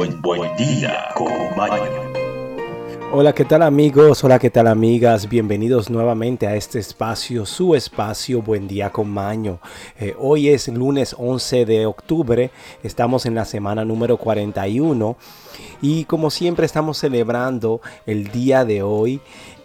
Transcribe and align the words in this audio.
Buen, 0.00 0.22
buen 0.22 0.56
día 0.56 1.08
con 1.14 1.30
Maño. 1.58 1.84
Hola, 3.12 3.34
¿qué 3.34 3.44
tal 3.44 3.60
amigos? 3.60 4.24
Hola, 4.24 4.38
¿qué 4.38 4.48
tal 4.48 4.66
amigas? 4.66 5.28
Bienvenidos 5.28 5.90
nuevamente 5.90 6.46
a 6.46 6.56
este 6.56 6.78
espacio, 6.78 7.44
su 7.44 7.74
espacio 7.74 8.40
Buen 8.40 8.66
Día 8.66 8.88
con 8.88 9.10
Maño. 9.10 9.58
Eh, 9.98 10.16
hoy 10.18 10.48
es 10.48 10.68
lunes 10.68 11.14
11 11.18 11.66
de 11.66 11.84
octubre, 11.84 12.50
estamos 12.82 13.26
en 13.26 13.34
la 13.34 13.44
semana 13.44 13.84
número 13.84 14.16
41 14.16 15.18
y 15.82 16.04
como 16.04 16.30
siempre 16.30 16.64
estamos 16.64 16.96
celebrando 16.96 17.82
el 18.06 18.32
día 18.32 18.64
de 18.64 18.82
hoy, 18.82 19.20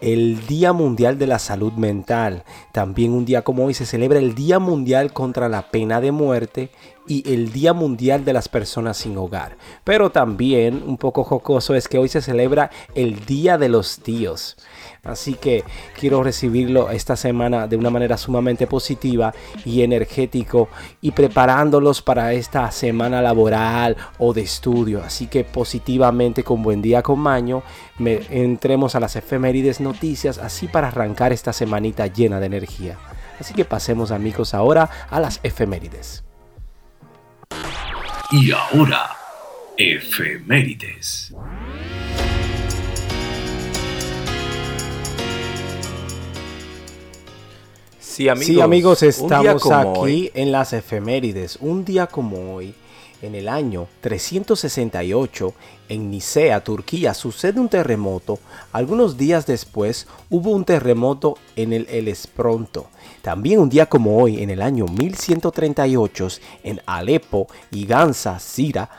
el 0.05 0.45
Día 0.45 0.71
Mundial 0.71 1.17
de 1.17 1.25
la 1.25 1.39
Salud 1.39 1.73
Mental. 1.73 2.43
También 2.71 3.11
un 3.11 3.25
día 3.25 3.41
como 3.41 3.65
hoy 3.65 3.73
se 3.73 3.88
celebra 3.88 4.20
el 4.20 4.35
Día 4.35 4.59
Mundial 4.59 5.11
contra 5.11 5.49
la 5.49 5.71
Pena 5.71 5.99
de 5.99 6.11
Muerte 6.11 6.70
y 7.07 7.34
el 7.34 7.52
Día 7.52 7.73
Mundial 7.73 8.23
de 8.23 8.33
las 8.33 8.47
Personas 8.47 8.97
sin 8.97 9.17
Hogar. 9.17 9.57
Pero 9.83 10.11
también 10.11 10.83
un 10.85 10.97
poco 10.97 11.23
jocoso 11.23 11.73
es 11.73 11.88
que 11.88 11.97
hoy 11.97 12.07
se 12.07 12.21
celebra 12.21 12.70
el 12.94 13.25
Día 13.25 13.57
de 13.57 13.67
los 13.67 13.97
Tíos. 13.97 14.57
Así 15.05 15.36
que 15.36 15.64
quiero 15.98 16.23
recibirlo 16.23 16.90
esta 16.90 17.16
semana 17.16 17.68
de 17.68 17.77
una 17.77 17.91
manera 17.91 18.18
sumamente 18.18 18.66
positiva 18.66 19.34
y 19.64 19.84
energético 19.84 20.68
y 21.00 21.12
preparándolos 21.12 22.02
para 22.02 22.34
esta 22.34 22.70
semana 22.72 23.22
laboral 23.22 23.95
o 24.18 24.34
de 24.34 24.41
estudio. 24.41 25.04
Así 25.04 25.28
que 25.28 25.44
positivamente 25.44 26.44
con 26.44 26.64
buen 26.64 26.81
día 26.81 27.04
con 27.04 27.20
Maño, 27.20 27.62
me, 28.00 28.22
entremos 28.31 28.95
a 28.95 29.00
las 29.00 29.16
efemérides 29.16 29.80
noticias 29.80 30.40
así 30.40 30.68
para 30.68 30.88
arrancar 30.88 31.31
esta 31.31 31.53
semanita 31.53 32.08
llena 32.08 32.40
de 32.40 32.48
energía. 32.48 32.98
Así 33.40 33.53
que 33.53 33.64
pasemos 33.64 34.12
amigos 34.12 34.53
ahora 34.56 34.90
a 35.09 35.20
las 35.20 35.40
efemérides. 35.44 36.23
Y 38.31 38.52
ahora, 38.52 39.12
efemérides. 39.78 41.34
Sí 48.16 48.30
amigos, 48.30 49.03
estamos 49.03 49.69
aquí 49.69 50.31
en 50.33 50.53
las 50.53 50.71
efemérides. 50.71 51.58
Un 51.59 51.83
día 51.83 52.08
como 52.08 52.55
hoy, 52.55 52.73
en 53.22 53.35
el 53.35 53.49
año 53.49 53.89
368, 53.99 55.53
en 55.89 56.11
Nicea, 56.11 56.63
Turquía, 56.63 57.13
sucede 57.13 57.59
un 57.59 57.67
terremoto. 57.67 58.39
Algunos 58.72 59.17
días 59.17 59.45
después 59.45 60.07
hubo 60.30 60.52
un 60.52 60.63
terremoto 60.63 61.38
en 61.57 61.73
el 61.73 61.88
Elespronto. 61.89 62.88
También 63.22 63.59
un 63.59 63.67
día 63.67 63.88
como 63.88 64.17
hoy, 64.17 64.41
en 64.41 64.50
el 64.50 64.61
año 64.61 64.85
1138, 64.85 66.27
en 66.63 66.81
Alepo 66.85 67.50
y 67.69 67.85
Gansa, 67.85 68.39
Sira 68.39 68.89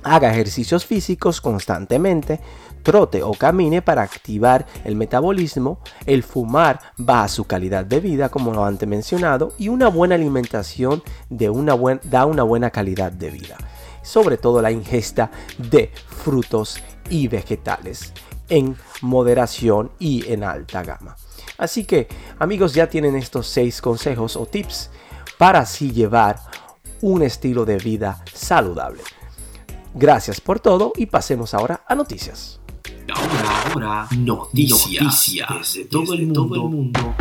Haga 0.02 0.31
ejercicios 0.31 0.84
físicos 0.84 1.40
constantemente, 1.40 2.38
trote 2.82 3.22
o 3.22 3.32
camine 3.32 3.81
para 3.81 4.02
activar 4.02 4.67
el 4.84 4.94
metabolismo, 4.94 5.78
el 6.05 6.22
fumar 6.22 6.81
baja 6.99 7.28
su 7.28 7.46
calidad 7.46 7.87
de 7.87 8.00
vida, 8.00 8.28
como 8.28 8.52
lo 8.52 8.62
antes 8.67 8.87
mencionado, 8.87 9.55
y 9.56 9.70
una 9.70 9.88
buena 9.88 10.17
alimentación 10.17 11.02
da 11.31 11.50
una 12.26 12.43
buena 12.43 12.69
calidad 12.69 13.11
de 13.11 13.31
vida. 13.31 13.56
Sobre 14.02 14.37
todo 14.37 14.61
la 14.61 14.70
ingesta 14.70 15.31
de 15.56 15.90
frutos 15.94 16.78
y 17.08 17.26
vegetales 17.26 18.12
en 18.50 18.76
moderación 19.00 19.91
y 19.99 20.31
en 20.31 20.44
alta 20.44 20.82
gama. 20.82 21.17
Así 21.56 21.85
que 21.85 22.08
amigos 22.38 22.75
ya 22.75 22.88
tienen 22.88 23.17
estos 23.17 23.47
seis 23.47 23.81
consejos 23.81 24.37
o 24.37 24.47
tips 24.47 24.91
para 25.38 25.61
así 25.61 25.91
llevar 25.91 26.38
un 27.00 27.23
estilo 27.23 27.64
de 27.64 27.79
vida 27.79 28.23
saludable. 28.32 29.02
Gracias 29.94 30.41
por 30.41 30.61
todo 30.61 30.93
y 30.97 31.06
pasemos 31.06 31.55
ahora 31.55 31.82
a 31.87 31.94
noticias. 31.94 32.61
Ahora, 33.73 34.06
noticias, 34.17 35.35
todo, 35.91 36.14
el 36.14 36.26
mundo. 36.29 37.14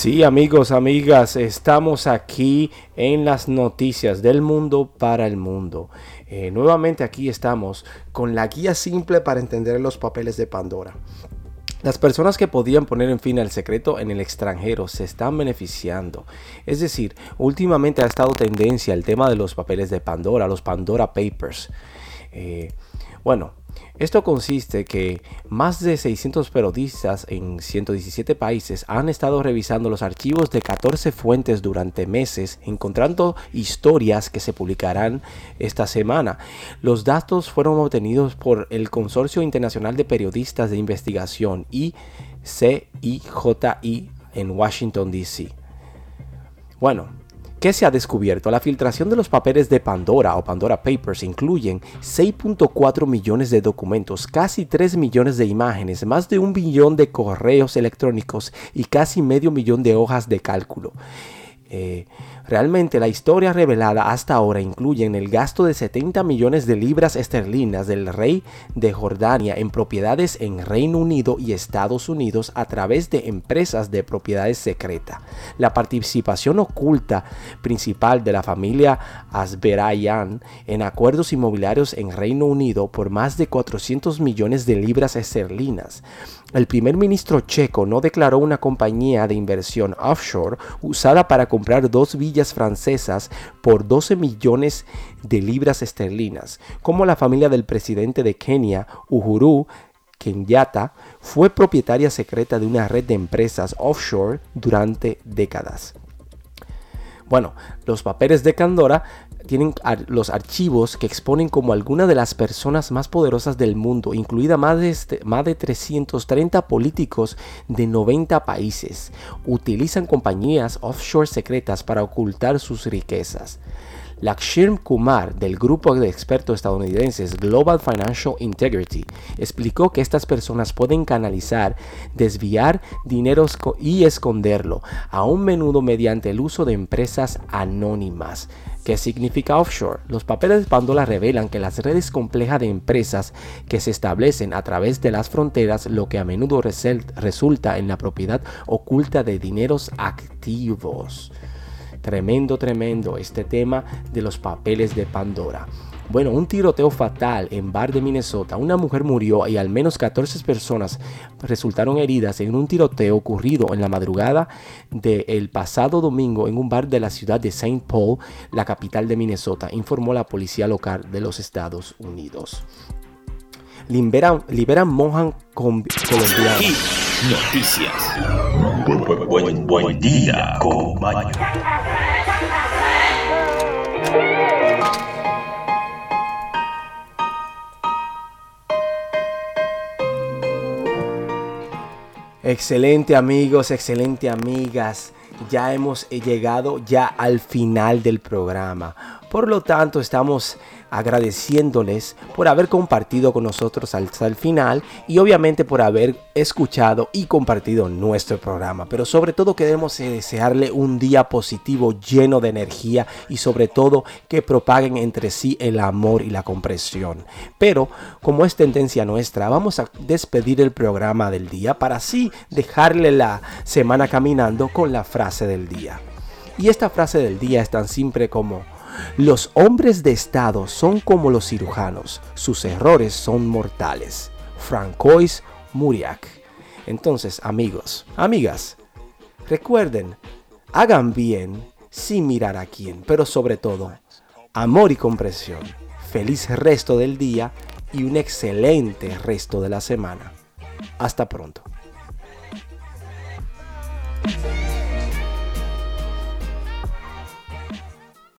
Sí, 0.00 0.22
amigos, 0.22 0.70
amigas, 0.70 1.36
estamos 1.36 2.06
aquí 2.06 2.70
en 2.96 3.26
las 3.26 3.48
noticias 3.48 4.22
del 4.22 4.40
mundo 4.40 4.90
para 4.96 5.26
el 5.26 5.36
mundo. 5.36 5.90
Eh, 6.26 6.50
nuevamente 6.50 7.04
aquí 7.04 7.28
estamos 7.28 7.84
con 8.10 8.34
la 8.34 8.46
guía 8.46 8.74
simple 8.74 9.20
para 9.20 9.40
entender 9.40 9.78
los 9.78 9.98
papeles 9.98 10.38
de 10.38 10.46
Pandora. 10.46 10.94
Las 11.82 11.98
personas 11.98 12.38
que 12.38 12.48
podían 12.48 12.86
poner 12.86 13.10
en 13.10 13.20
fin 13.20 13.38
al 13.40 13.50
secreto 13.50 13.98
en 13.98 14.10
el 14.10 14.22
extranjero 14.22 14.88
se 14.88 15.04
están 15.04 15.36
beneficiando. 15.36 16.24
Es 16.64 16.80
decir, 16.80 17.14
últimamente 17.36 18.02
ha 18.02 18.06
estado 18.06 18.32
tendencia 18.32 18.94
el 18.94 19.04
tema 19.04 19.28
de 19.28 19.36
los 19.36 19.54
papeles 19.54 19.90
de 19.90 20.00
Pandora, 20.00 20.48
los 20.48 20.62
Pandora 20.62 21.12
Papers. 21.12 21.68
Eh, 22.32 22.72
bueno, 23.22 23.52
esto 23.98 24.24
consiste 24.24 24.84
que 24.84 25.22
más 25.48 25.80
de 25.80 25.96
600 25.96 26.50
periodistas 26.50 27.26
en 27.28 27.60
117 27.60 28.34
países 28.34 28.84
han 28.88 29.08
estado 29.08 29.42
revisando 29.42 29.90
los 29.90 30.02
archivos 30.02 30.50
de 30.50 30.62
14 30.62 31.12
fuentes 31.12 31.62
durante 31.62 32.06
meses, 32.06 32.58
encontrando 32.62 33.36
historias 33.52 34.30
que 34.30 34.40
se 34.40 34.52
publicarán 34.52 35.22
esta 35.58 35.86
semana. 35.86 36.38
Los 36.82 37.04
datos 37.04 37.50
fueron 37.50 37.78
obtenidos 37.78 38.36
por 38.36 38.66
el 38.70 38.90
Consorcio 38.90 39.42
Internacional 39.42 39.96
de 39.96 40.04
Periodistas 40.04 40.70
de 40.70 40.76
Investigación, 40.76 41.66
ICIJI, 41.70 42.00
en 44.34 44.50
Washington, 44.52 45.10
D.C. 45.10 45.52
Bueno, 46.78 47.19
¿Qué 47.60 47.74
se 47.74 47.84
ha 47.84 47.90
descubierto? 47.90 48.50
La 48.50 48.58
filtración 48.58 49.10
de 49.10 49.16
los 49.16 49.28
papeles 49.28 49.68
de 49.68 49.80
Pandora 49.80 50.34
o 50.36 50.42
Pandora 50.42 50.82
Papers 50.82 51.22
incluyen 51.22 51.82
6.4 52.00 53.06
millones 53.06 53.50
de 53.50 53.60
documentos, 53.60 54.26
casi 54.26 54.64
3 54.64 54.96
millones 54.96 55.36
de 55.36 55.44
imágenes, 55.44 56.06
más 56.06 56.30
de 56.30 56.38
un 56.38 56.54
billón 56.54 56.96
de 56.96 57.10
correos 57.10 57.76
electrónicos 57.76 58.54
y 58.72 58.84
casi 58.84 59.20
medio 59.20 59.50
millón 59.50 59.82
de 59.82 59.94
hojas 59.94 60.26
de 60.26 60.40
cálculo. 60.40 60.94
Eh, 61.68 62.06
realmente 62.50 62.98
la 62.98 63.06
historia 63.08 63.52
revelada 63.52 64.10
hasta 64.10 64.34
ahora 64.34 64.60
incluye 64.60 65.06
el 65.06 65.28
gasto 65.28 65.64
de 65.64 65.72
70 65.72 66.24
millones 66.24 66.66
de 66.66 66.74
libras 66.74 67.14
esterlinas 67.14 67.86
del 67.86 68.08
rey 68.08 68.42
de 68.74 68.92
Jordania 68.92 69.54
en 69.54 69.70
propiedades 69.70 70.36
en 70.40 70.66
Reino 70.66 70.98
Unido 70.98 71.36
y 71.38 71.52
Estados 71.52 72.08
Unidos 72.08 72.50
a 72.56 72.64
través 72.64 73.08
de 73.08 73.28
empresas 73.28 73.92
de 73.92 74.02
propiedades 74.02 74.58
secreta. 74.58 75.22
La 75.58 75.72
participación 75.72 76.58
oculta 76.58 77.24
principal 77.62 78.24
de 78.24 78.32
la 78.32 78.42
familia 78.42 78.98
Asberayan 79.30 80.42
en 80.66 80.82
acuerdos 80.82 81.32
inmobiliarios 81.32 81.94
en 81.94 82.10
Reino 82.10 82.46
Unido 82.46 82.88
por 82.88 83.10
más 83.10 83.36
de 83.36 83.46
400 83.46 84.20
millones 84.20 84.66
de 84.66 84.74
libras 84.74 85.14
esterlinas. 85.14 86.02
El 86.52 86.66
primer 86.66 86.96
ministro 86.96 87.40
checo 87.42 87.86
no 87.86 88.00
declaró 88.00 88.38
una 88.38 88.58
compañía 88.58 89.28
de 89.28 89.34
inversión 89.34 89.94
offshore 90.00 90.56
usada 90.82 91.28
para 91.28 91.48
comprar 91.48 91.88
dos 91.88 92.16
villas 92.16 92.39
francesas 92.48 93.30
por 93.62 93.86
12 93.86 94.16
millones 94.16 94.86
de 95.22 95.40
libras 95.40 95.82
esterlinas, 95.82 96.60
como 96.82 97.06
la 97.06 97.16
familia 97.16 97.48
del 97.48 97.64
presidente 97.64 98.22
de 98.22 98.34
Kenia, 98.34 98.86
Uhuru 99.08 99.66
Kenyatta, 100.18 100.92
fue 101.20 101.50
propietaria 101.50 102.10
secreta 102.10 102.58
de 102.58 102.66
una 102.66 102.88
red 102.88 103.04
de 103.04 103.14
empresas 103.14 103.74
offshore 103.78 104.40
durante 104.54 105.18
décadas. 105.24 105.94
Bueno, 107.26 107.54
los 107.86 108.02
papeles 108.02 108.42
de 108.42 108.56
Candora 108.56 109.04
tienen 109.46 109.74
los 110.08 110.30
archivos 110.30 110.96
que 110.96 111.06
exponen 111.06 111.48
como 111.48 111.72
algunas 111.72 112.08
de 112.08 112.14
las 112.14 112.34
personas 112.34 112.90
más 112.90 113.08
poderosas 113.08 113.58
del 113.58 113.76
mundo, 113.76 114.14
incluida 114.14 114.56
más 114.56 114.78
de, 114.78 114.90
este, 114.90 115.20
más 115.24 115.44
de 115.44 115.54
330 115.54 116.68
políticos 116.68 117.36
de 117.68 117.86
90 117.86 118.44
países, 118.44 119.12
utilizan 119.44 120.06
compañías 120.06 120.78
offshore 120.80 121.26
secretas 121.26 121.82
para 121.82 122.02
ocultar 122.02 122.60
sus 122.60 122.86
riquezas. 122.86 123.58
Lakshmi 124.20 124.78
Kumar, 124.78 125.34
del 125.34 125.56
grupo 125.56 125.94
de 125.94 126.08
expertos 126.08 126.56
estadounidenses 126.56 127.36
Global 127.36 127.80
Financial 127.80 128.34
Integrity, 128.38 129.04
explicó 129.38 129.90
que 129.90 130.00
estas 130.00 130.26
personas 130.26 130.72
pueden 130.72 131.04
canalizar, 131.04 131.76
desviar 132.14 132.82
dinero 133.04 133.46
y 133.78 134.04
esconderlo, 134.04 134.82
a 135.10 135.24
un 135.24 135.44
menudo 135.44 135.80
mediante 135.80 136.30
el 136.30 136.40
uso 136.40 136.64
de 136.64 136.74
empresas 136.74 137.40
anónimas. 137.48 138.48
¿Qué 138.84 138.96
significa 138.96 139.58
offshore? 139.58 140.00
Los 140.08 140.24
papeles 140.24 140.60
de 140.60 140.66
Pandora 140.66 141.04
revelan 141.04 141.48
que 141.48 141.58
las 141.58 141.78
redes 141.78 142.10
complejas 142.10 142.60
de 142.60 142.68
empresas 142.68 143.34
que 143.68 143.80
se 143.80 143.90
establecen 143.90 144.54
a 144.54 144.62
través 144.62 145.00
de 145.00 145.10
las 145.10 145.28
fronteras, 145.28 145.86
lo 145.86 146.08
que 146.08 146.18
a 146.18 146.24
menudo 146.24 146.62
resulta 146.62 147.78
en 147.78 147.88
la 147.88 147.98
propiedad 147.98 148.40
oculta 148.66 149.22
de 149.22 149.38
dineros 149.38 149.90
activos. 149.98 151.30
Tremendo, 152.00 152.56
tremendo 152.56 153.16
este 153.16 153.44
tema 153.44 153.84
de 154.12 154.22
los 154.22 154.38
papeles 154.38 154.94
de 154.94 155.06
Pandora. 155.06 155.66
Bueno, 156.10 156.32
un 156.32 156.46
tiroteo 156.46 156.90
fatal 156.90 157.46
en 157.52 157.70
bar 157.70 157.92
de 157.92 158.00
Minnesota. 158.00 158.56
Una 158.56 158.76
mujer 158.76 159.04
murió 159.04 159.46
y 159.46 159.56
al 159.56 159.68
menos 159.68 159.96
14 159.96 160.44
personas 160.44 160.98
resultaron 161.40 161.98
heridas 161.98 162.40
en 162.40 162.56
un 162.56 162.66
tiroteo 162.66 163.16
ocurrido 163.16 163.72
en 163.72 163.80
la 163.80 163.88
madrugada 163.88 164.48
del 164.90 165.50
pasado 165.50 166.00
domingo 166.00 166.48
en 166.48 166.58
un 166.58 166.68
bar 166.68 166.88
de 166.88 166.98
la 166.98 167.10
ciudad 167.10 167.38
de 167.38 167.50
St. 167.50 167.82
Paul, 167.86 168.18
la 168.50 168.64
capital 168.64 169.06
de 169.06 169.16
Minnesota, 169.16 169.68
informó 169.70 170.12
la 170.12 170.26
policía 170.26 170.66
local 170.66 171.06
de 171.12 171.20
los 171.20 171.38
Estados 171.38 171.94
Unidos. 172.00 172.64
Liberan, 173.86 174.42
liberan 174.48 174.90
colombiano. 175.54 175.90
Noticias. 177.28 178.16
Buen, 179.28 179.66
buen, 179.66 180.00
día, 180.00 180.56
compañero. 180.58 181.38
Excelente 192.42 193.14
amigos, 193.14 193.70
excelente 193.70 194.30
amigas. 194.30 195.12
Ya 195.50 195.74
hemos 195.74 196.08
llegado 196.08 196.78
ya 196.86 197.06
al 197.06 197.38
final 197.38 198.02
del 198.02 198.20
programa. 198.20 199.19
Por 199.30 199.46
lo 199.46 199.60
tanto, 199.60 200.00
estamos 200.00 200.56
agradeciéndoles 200.90 202.16
por 202.34 202.48
haber 202.48 202.68
compartido 202.68 203.32
con 203.32 203.44
nosotros 203.44 203.94
hasta 203.94 204.26
el 204.26 204.34
final 204.34 204.82
y 205.06 205.18
obviamente 205.18 205.64
por 205.64 205.82
haber 205.82 206.16
escuchado 206.34 207.10
y 207.12 207.26
compartido 207.26 207.88
nuestro 207.88 208.38
programa. 208.38 208.86
Pero 208.86 209.04
sobre 209.04 209.32
todo 209.32 209.54
queremos 209.54 209.96
desearle 209.98 210.72
un 210.72 210.98
día 210.98 211.28
positivo 211.28 211.92
lleno 212.00 212.40
de 212.40 212.48
energía 212.48 213.06
y 213.28 213.36
sobre 213.36 213.68
todo 213.68 214.02
que 214.26 214.42
propaguen 214.42 214.96
entre 214.96 215.30
sí 215.30 215.56
el 215.60 215.78
amor 215.78 216.22
y 216.22 216.30
la 216.30 216.42
comprensión. 216.42 217.24
Pero 217.56 217.88
como 218.20 218.44
es 218.44 218.56
tendencia 218.56 219.04
nuestra, 219.04 219.48
vamos 219.48 219.78
a 219.78 219.88
despedir 220.00 220.60
el 220.60 220.72
programa 220.72 221.30
del 221.30 221.48
día 221.48 221.78
para 221.78 221.96
así 221.96 222.32
dejarle 222.50 223.12
la 223.12 223.42
semana 223.62 224.08
caminando 224.08 224.66
con 224.66 224.90
la 224.90 225.04
frase 225.04 225.46
del 225.46 225.68
día. 225.68 226.00
Y 226.58 226.68
esta 226.68 226.90
frase 226.90 227.18
del 227.18 227.38
día 227.38 227.62
es 227.62 227.70
tan 227.70 227.86
simple 227.86 228.28
como 228.28 228.64
los 229.16 229.50
hombres 229.54 230.02
de 230.02 230.12
Estado 230.12 230.66
son 230.66 231.00
como 231.00 231.30
los 231.30 231.48
cirujanos, 231.48 232.20
sus 232.34 232.64
errores 232.64 233.14
son 233.14 233.46
mortales. 233.46 234.30
Francois 234.58 235.42
Muriac. 235.72 236.26
Entonces, 236.86 237.40
amigos, 237.42 238.06
amigas, 238.16 238.76
recuerden, 239.48 240.16
hagan 240.72 241.12
bien 241.12 241.64
sin 241.90 242.26
mirar 242.26 242.56
a 242.56 242.66
quién, 242.66 243.02
pero 243.06 243.26
sobre 243.26 243.56
todo, 243.56 243.92
amor 244.52 244.92
y 244.92 244.96
comprensión. 244.96 245.60
Feliz 246.10 246.48
resto 246.50 246.98
del 246.98 247.18
día 247.18 247.52
y 247.92 248.04
un 248.04 248.16
excelente 248.16 249.16
resto 249.18 249.60
de 249.60 249.68
la 249.68 249.80
semana. 249.80 250.32
Hasta 250.98 251.28
pronto. 251.28 251.62